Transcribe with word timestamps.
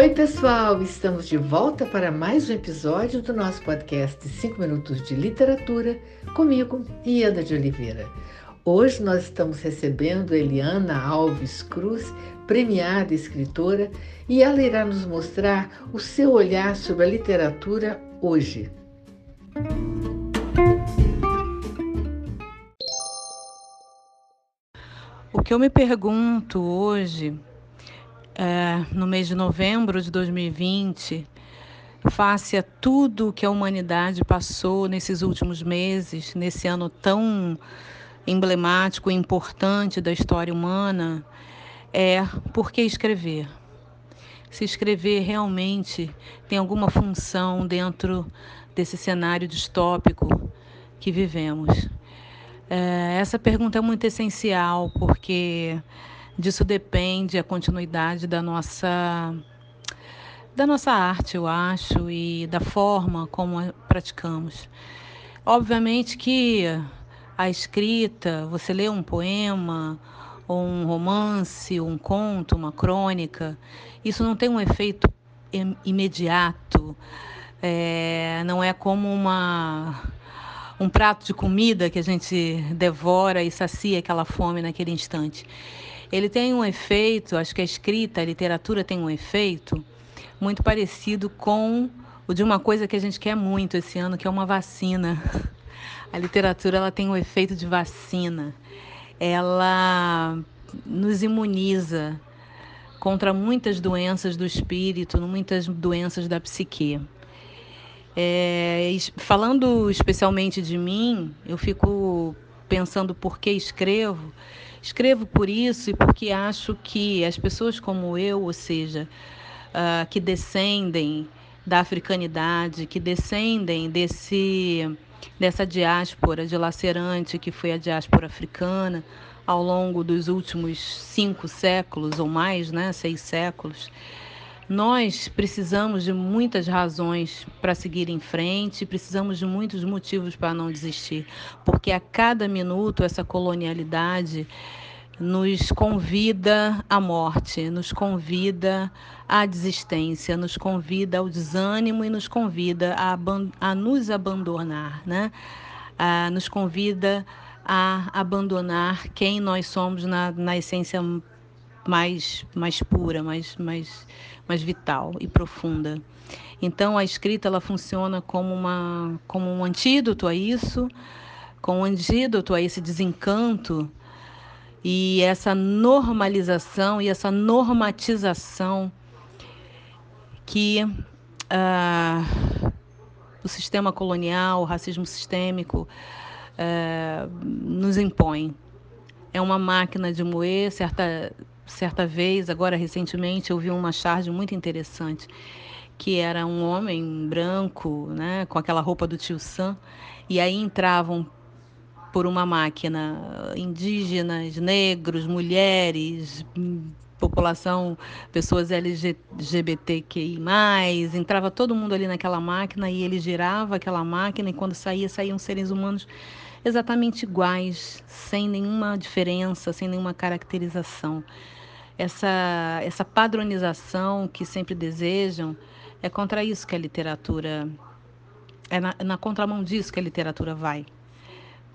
Oi, 0.00 0.08
pessoal! 0.08 0.82
Estamos 0.82 1.28
de 1.28 1.36
volta 1.36 1.84
para 1.84 2.10
mais 2.10 2.48
um 2.48 2.54
episódio 2.54 3.20
do 3.20 3.34
nosso 3.34 3.62
podcast 3.62 4.26
5 4.26 4.58
Minutos 4.58 5.06
de 5.06 5.14
Literatura, 5.14 6.00
comigo, 6.34 6.86
Ieda 7.06 7.44
de 7.44 7.52
Oliveira. 7.52 8.08
Hoje 8.64 9.02
nós 9.02 9.24
estamos 9.24 9.60
recebendo 9.60 10.34
Eliana 10.34 10.98
Alves 10.98 11.62
Cruz, 11.62 12.14
premiada 12.46 13.12
escritora, 13.12 13.90
e 14.26 14.42
ela 14.42 14.62
irá 14.62 14.86
nos 14.86 15.04
mostrar 15.04 15.70
o 15.92 15.98
seu 15.98 16.32
olhar 16.32 16.74
sobre 16.76 17.04
a 17.04 17.08
literatura 17.10 18.00
hoje. 18.22 18.72
O 25.30 25.42
que 25.42 25.52
eu 25.52 25.58
me 25.58 25.68
pergunto 25.68 26.58
hoje 26.58 27.38
é, 28.34 28.84
no 28.92 29.06
mês 29.06 29.28
de 29.28 29.34
novembro 29.34 30.00
de 30.00 30.10
2020, 30.10 31.26
face 32.10 32.56
a 32.56 32.62
tudo 32.62 33.32
que 33.32 33.44
a 33.44 33.50
humanidade 33.50 34.24
passou 34.24 34.88
nesses 34.88 35.22
últimos 35.22 35.62
meses, 35.62 36.34
nesse 36.34 36.66
ano 36.66 36.88
tão 36.88 37.58
emblemático 38.26 39.10
e 39.10 39.14
importante 39.14 40.00
da 40.00 40.12
história 40.12 40.52
humana, 40.52 41.24
é 41.92 42.24
por 42.52 42.70
que 42.70 42.82
escrever? 42.82 43.48
Se 44.50 44.64
escrever 44.64 45.20
realmente 45.20 46.14
tem 46.48 46.58
alguma 46.58 46.90
função 46.90 47.66
dentro 47.66 48.26
desse 48.74 48.96
cenário 48.96 49.46
distópico 49.46 50.50
que 50.98 51.12
vivemos? 51.12 51.88
É, 52.68 53.18
essa 53.20 53.38
pergunta 53.38 53.78
é 53.78 53.80
muito 53.80 54.04
essencial, 54.04 54.90
porque 54.90 55.80
disso 56.40 56.64
depende 56.64 57.38
a 57.38 57.44
continuidade 57.44 58.26
da 58.26 58.42
nossa 58.42 59.34
da 60.56 60.66
nossa 60.66 60.90
arte, 60.90 61.36
eu 61.36 61.46
acho, 61.46 62.10
e 62.10 62.46
da 62.48 62.60
forma 62.60 63.26
como 63.28 63.72
praticamos. 63.88 64.68
Obviamente 65.46 66.16
que 66.18 66.64
a 67.38 67.48
escrita, 67.48 68.46
você 68.46 68.72
lê 68.72 68.88
um 68.88 69.02
poema, 69.02 69.98
ou 70.46 70.62
um 70.66 70.84
romance, 70.84 71.80
um 71.80 71.96
conto, 71.96 72.56
uma 72.56 72.72
crônica, 72.72 73.56
isso 74.04 74.24
não 74.24 74.34
tem 74.34 74.48
um 74.48 74.60
efeito 74.60 75.08
imediato, 75.84 76.96
é, 77.62 78.42
não 78.44 78.62
é 78.62 78.72
como 78.72 79.12
uma 79.12 80.02
um 80.80 80.88
prato 80.88 81.26
de 81.26 81.34
comida 81.34 81.88
que 81.88 81.98
a 81.98 82.02
gente 82.02 82.64
devora 82.74 83.42
e 83.42 83.50
sacia 83.50 84.00
aquela 84.00 84.24
fome 84.24 84.62
naquele 84.62 84.90
instante 84.90 85.46
ele 86.12 86.28
tem 86.28 86.52
um 86.52 86.64
efeito, 86.64 87.36
acho 87.36 87.54
que 87.54 87.60
a 87.60 87.64
escrita, 87.64 88.20
a 88.20 88.24
literatura 88.24 88.82
tem 88.82 88.98
um 88.98 89.08
efeito 89.08 89.82
muito 90.40 90.62
parecido 90.62 91.30
com 91.30 91.88
o 92.26 92.34
de 92.34 92.42
uma 92.42 92.58
coisa 92.58 92.88
que 92.88 92.96
a 92.96 92.98
gente 92.98 93.20
quer 93.20 93.36
muito 93.36 93.76
esse 93.76 93.98
ano, 93.98 94.18
que 94.18 94.26
é 94.26 94.30
uma 94.30 94.44
vacina. 94.44 95.22
A 96.12 96.18
literatura 96.18 96.78
ela 96.78 96.90
tem 96.90 97.08
um 97.08 97.16
efeito 97.16 97.54
de 97.54 97.64
vacina. 97.64 98.52
Ela 99.20 100.36
nos 100.84 101.22
imuniza 101.22 102.20
contra 102.98 103.32
muitas 103.32 103.78
doenças 103.78 104.36
do 104.36 104.44
espírito, 104.44 105.20
muitas 105.20 105.68
doenças 105.68 106.26
da 106.26 106.40
psique. 106.40 107.00
É, 108.16 108.96
falando 109.16 109.90
especialmente 109.90 110.60
de 110.60 110.76
mim, 110.76 111.34
eu 111.46 111.56
fico 111.56 112.34
pensando 112.68 113.14
por 113.14 113.38
que 113.38 113.50
escrevo. 113.50 114.32
Escrevo 114.82 115.26
por 115.26 115.48
isso 115.48 115.90
e 115.90 115.94
porque 115.94 116.30
acho 116.30 116.76
que 116.82 117.24
as 117.24 117.36
pessoas 117.36 117.78
como 117.78 118.16
eu, 118.16 118.42
ou 118.42 118.52
seja, 118.52 119.08
uh, 119.70 120.08
que 120.08 120.18
descendem 120.18 121.28
da 121.66 121.80
africanidade, 121.80 122.86
que 122.86 122.98
descendem 122.98 123.90
desse 123.90 124.96
dessa 125.38 125.66
diáspora 125.66 126.46
dilacerante 126.46 127.38
que 127.38 127.52
foi 127.52 127.72
a 127.72 127.76
diáspora 127.76 128.26
africana 128.26 129.04
ao 129.46 129.62
longo 129.62 130.02
dos 130.02 130.28
últimos 130.28 130.78
cinco 130.78 131.46
séculos 131.48 132.18
ou 132.18 132.28
mais, 132.28 132.70
né, 132.70 132.92
seis 132.92 133.20
séculos. 133.20 133.90
Nós 134.70 135.26
precisamos 135.26 136.04
de 136.04 136.12
muitas 136.12 136.68
razões 136.68 137.44
para 137.60 137.74
seguir 137.74 138.08
em 138.08 138.20
frente, 138.20 138.86
precisamos 138.86 139.40
de 139.40 139.44
muitos 139.44 139.82
motivos 139.82 140.36
para 140.36 140.54
não 140.54 140.70
desistir, 140.70 141.26
porque 141.64 141.90
a 141.90 141.98
cada 141.98 142.46
minuto 142.46 143.02
essa 143.02 143.24
colonialidade 143.24 144.46
nos 145.18 145.72
convida 145.72 146.84
à 146.88 147.00
morte, 147.00 147.68
nos 147.68 147.92
convida 147.92 148.92
à 149.28 149.44
desistência, 149.44 150.36
nos 150.36 150.56
convida 150.56 151.18
ao 151.18 151.28
desânimo 151.28 152.04
e 152.04 152.08
nos 152.08 152.28
convida 152.28 152.94
a, 152.96 153.18
a 153.60 153.74
nos 153.74 154.08
abandonar, 154.08 155.02
né? 155.04 155.32
A, 155.98 156.30
nos 156.30 156.48
convida 156.48 157.26
a 157.64 158.08
abandonar 158.12 159.08
quem 159.08 159.40
nós 159.40 159.66
somos 159.66 160.04
na, 160.04 160.30
na 160.30 160.56
essência 160.56 161.02
mais, 161.86 162.44
mais 162.54 162.82
pura, 162.82 163.22
mais, 163.22 163.56
mais, 163.56 164.06
mais 164.48 164.62
vital 164.62 165.12
e 165.20 165.26
profunda. 165.26 166.00
Então 166.62 166.98
a 166.98 167.04
escrita 167.04 167.48
ela 167.48 167.60
funciona 167.60 168.20
como, 168.20 168.54
uma, 168.54 169.18
como 169.26 169.50
um 169.50 169.64
antídoto 169.64 170.26
a 170.26 170.34
isso, 170.34 170.88
como 171.60 171.80
um 171.80 171.84
antídoto 171.84 172.54
a 172.54 172.60
esse 172.60 172.80
desencanto 172.80 173.90
e 174.84 175.20
essa 175.22 175.54
normalização 175.54 177.00
e 177.00 177.08
essa 177.08 177.30
normatização 177.30 178.90
que 180.46 180.84
uh, 180.84 182.72
o 183.42 183.48
sistema 183.48 183.92
colonial, 183.92 184.62
o 184.62 184.64
racismo 184.64 185.06
sistêmico 185.06 185.88
uh, 186.58 187.30
nos 187.44 187.96
impõe. 187.96 188.54
É 189.32 189.40
uma 189.40 189.58
máquina 189.58 190.12
de 190.12 190.24
moer, 190.24 190.72
certa 190.72 191.32
certa 191.70 192.06
vez, 192.06 192.50
agora 192.50 192.76
recentemente, 192.76 193.50
eu 193.50 193.58
vi 193.58 193.70
uma 193.70 193.92
charge 193.92 194.30
muito 194.30 194.54
interessante, 194.54 195.26
que 195.96 196.18
era 196.18 196.46
um 196.46 196.62
homem 196.62 197.28
branco, 197.28 198.08
né, 198.10 198.46
com 198.46 198.58
aquela 198.58 198.80
roupa 198.80 199.06
do 199.06 199.16
tio 199.16 199.38
Sam, 199.38 199.76
e 200.28 200.40
aí 200.40 200.54
entravam 200.54 201.26
por 202.12 202.26
uma 202.26 202.44
máquina 202.44 203.52
indígenas, 203.56 204.56
negros, 204.56 205.26
mulheres, 205.26 206.44
população, 207.18 207.96
pessoas 208.32 208.70
LGBTQI+, 208.70 210.38
entrava 211.14 211.50
todo 211.50 211.74
mundo 211.74 211.94
ali 211.94 212.08
naquela 212.08 212.40
máquina 212.40 212.90
e 212.90 213.02
ele 213.02 213.20
girava 213.20 213.76
aquela 213.76 214.02
máquina 214.02 214.50
e 214.50 214.52
quando 214.52 214.74
saía, 214.74 215.08
saíam 215.08 215.38
seres 215.38 215.70
humanos 215.70 216.08
exatamente 216.64 217.22
iguais, 217.22 218.02
sem 218.06 218.48
nenhuma 218.48 218.96
diferença, 218.96 219.72
sem 219.72 219.86
nenhuma 219.88 220.12
caracterização 220.12 221.22
essa, 222.00 222.80
essa 222.82 223.04
padronização 223.04 224.26
que 224.26 224.46
sempre 224.46 224.74
desejam, 224.74 225.54
é 226.02 226.08
contra 226.08 226.42
isso 226.42 226.66
que 226.66 226.74
a 226.74 226.78
literatura, 226.78 227.68
é 228.70 228.80
na, 228.80 228.94
na 229.04 229.18
contramão 229.18 229.62
disso 229.62 229.92
que 229.92 230.00
a 230.00 230.02
literatura 230.02 230.54
vai. 230.54 230.86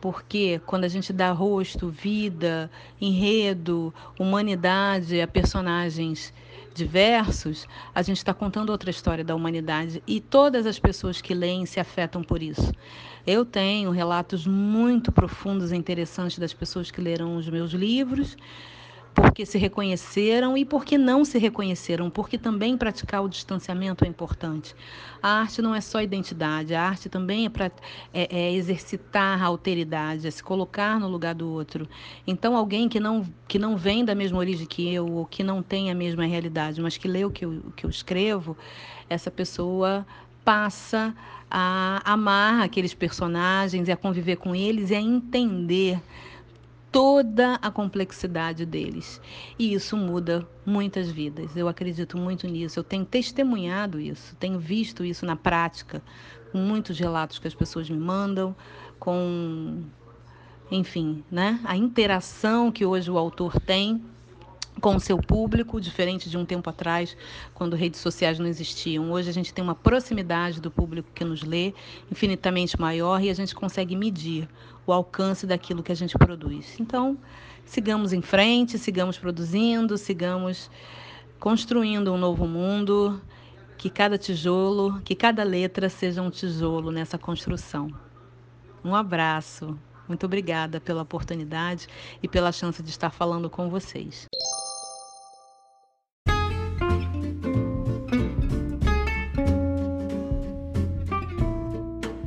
Porque 0.01 0.59
quando 0.65 0.83
a 0.83 0.87
gente 0.87 1.13
dá 1.13 1.31
rosto, 1.31 1.89
vida, 1.89 2.71
enredo, 2.99 3.93
humanidade 4.19 5.21
a 5.21 5.27
personagens 5.27 6.33
diversos, 6.73 7.67
a 7.93 8.01
gente 8.01 8.17
está 8.17 8.33
contando 8.33 8.71
outra 8.71 8.89
história 8.89 9.23
da 9.23 9.35
humanidade 9.35 10.01
e 10.07 10.19
todas 10.19 10.65
as 10.65 10.79
pessoas 10.79 11.21
que 11.21 11.35
leem 11.35 11.67
se 11.67 11.79
afetam 11.79 12.23
por 12.23 12.41
isso. 12.41 12.73
Eu 13.27 13.45
tenho 13.45 13.91
relatos 13.91 14.47
muito 14.47 15.11
profundos 15.11 15.71
e 15.71 15.75
interessantes 15.75 16.39
das 16.39 16.53
pessoas 16.53 16.89
que 16.89 16.99
leram 16.99 17.37
os 17.37 17.47
meus 17.47 17.73
livros 17.73 18.35
porque 19.15 19.45
se 19.45 19.57
reconheceram 19.57 20.57
e 20.57 20.65
porque 20.65 20.97
não 20.97 21.23
se 21.23 21.39
reconheceram, 21.39 22.09
porque 22.09 22.37
também 22.37 22.77
praticar 22.77 23.23
o 23.23 23.29
distanciamento 23.29 24.03
é 24.03 24.07
importante. 24.07 24.75
A 25.23 25.39
arte 25.39 25.61
não 25.61 25.73
é 25.73 25.79
só 25.79 26.01
identidade, 26.01 26.75
a 26.75 26.83
arte 26.83 27.07
também 27.07 27.45
é, 27.45 27.49
pra, 27.49 27.71
é, 28.13 28.27
é 28.29 28.53
exercitar 28.53 29.41
a 29.41 29.45
alteridade, 29.45 30.27
é 30.27 30.31
se 30.31 30.43
colocar 30.43 30.99
no 30.99 31.07
lugar 31.07 31.33
do 31.33 31.49
outro. 31.49 31.87
Então, 32.27 32.57
alguém 32.57 32.89
que 32.89 32.99
não, 32.99 33.25
que 33.47 33.57
não 33.57 33.77
vem 33.77 34.03
da 34.03 34.13
mesma 34.13 34.37
origem 34.37 34.67
que 34.67 34.93
eu, 34.93 35.09
ou 35.09 35.25
que 35.25 35.43
não 35.43 35.63
tem 35.63 35.89
a 35.89 35.95
mesma 35.95 36.25
realidade, 36.25 36.81
mas 36.81 36.97
que 36.97 37.07
lê 37.07 37.23
o 37.23 37.31
que 37.31 37.45
eu, 37.45 37.51
o 37.51 37.71
que 37.71 37.85
eu 37.85 37.89
escrevo, 37.89 38.57
essa 39.09 39.31
pessoa 39.31 40.05
passa 40.43 41.15
a 41.49 42.01
amar 42.03 42.63
aqueles 42.63 42.93
personagens 42.93 43.87
a 43.87 43.95
conviver 43.95 44.35
com 44.35 44.53
eles 44.53 44.89
e 44.89 44.95
a 44.95 44.99
entender 44.99 46.01
toda 46.95 47.55
a 47.55 47.69
complexidade 47.69 48.65
deles. 48.65 49.19
E 49.59 49.73
isso 49.73 49.97
muda 49.97 50.47
muitas 50.65 51.11
vidas. 51.11 51.53
Eu 51.57 51.67
acredito 51.67 52.17
muito 52.17 52.47
nisso. 52.47 52.79
Eu 52.79 52.85
tenho 52.85 53.03
testemunhado 53.03 53.99
isso, 53.99 54.33
tenho 54.37 54.57
visto 54.57 55.03
isso 55.03 55.25
na 55.25 55.35
prática, 55.35 56.01
com 56.53 56.57
muitos 56.57 56.97
relatos 56.97 57.37
que 57.37 57.49
as 57.49 57.53
pessoas 57.53 57.89
me 57.89 57.99
mandam, 57.99 58.55
com 58.97 59.83
enfim, 60.71 61.21
né? 61.29 61.59
A 61.65 61.75
interação 61.75 62.71
que 62.71 62.85
hoje 62.85 63.11
o 63.11 63.17
autor 63.17 63.59
tem 63.59 64.01
com 64.81 64.95
o 64.95 64.99
seu 64.99 65.17
público, 65.17 65.79
diferente 65.79 66.29
de 66.29 66.37
um 66.37 66.45
tempo 66.45 66.69
atrás, 66.69 67.15
quando 67.53 67.75
redes 67.75 67.99
sociais 67.99 68.39
não 68.39 68.45
existiam. 68.45 69.11
Hoje 69.11 69.29
a 69.29 69.33
gente 69.33 69.53
tem 69.53 69.63
uma 69.63 69.75
proximidade 69.75 70.59
do 70.59 70.69
público 70.69 71.09
que 71.13 71.23
nos 71.23 71.43
lê 71.43 71.73
infinitamente 72.11 72.79
maior 72.79 73.21
e 73.21 73.29
a 73.29 73.33
gente 73.33 73.55
consegue 73.55 73.95
medir 73.95 74.47
o 74.85 74.91
alcance 74.91 75.47
daquilo 75.47 75.81
que 75.81 75.91
a 75.91 75.95
gente 75.95 76.17
produz. 76.17 76.79
Então, 76.79 77.17
sigamos 77.65 78.13
em 78.13 78.21
frente, 78.21 78.77
sigamos 78.77 79.17
produzindo, 79.17 79.97
sigamos 79.97 80.69
construindo 81.39 82.13
um 82.13 82.17
novo 82.17 82.47
mundo, 82.47 83.21
que 83.77 83.89
cada 83.89 84.17
tijolo, 84.17 85.01
que 85.01 85.15
cada 85.15 85.43
letra 85.43 85.89
seja 85.89 86.21
um 86.21 86.29
tijolo 86.29 86.91
nessa 86.91 87.17
construção. 87.17 87.89
Um 88.83 88.95
abraço. 88.95 89.77
Muito 90.07 90.25
obrigada 90.25 90.79
pela 90.79 91.01
oportunidade 91.01 91.87
e 92.21 92.27
pela 92.27 92.51
chance 92.51 92.83
de 92.83 92.89
estar 92.89 93.09
falando 93.09 93.49
com 93.49 93.69
vocês. 93.69 94.27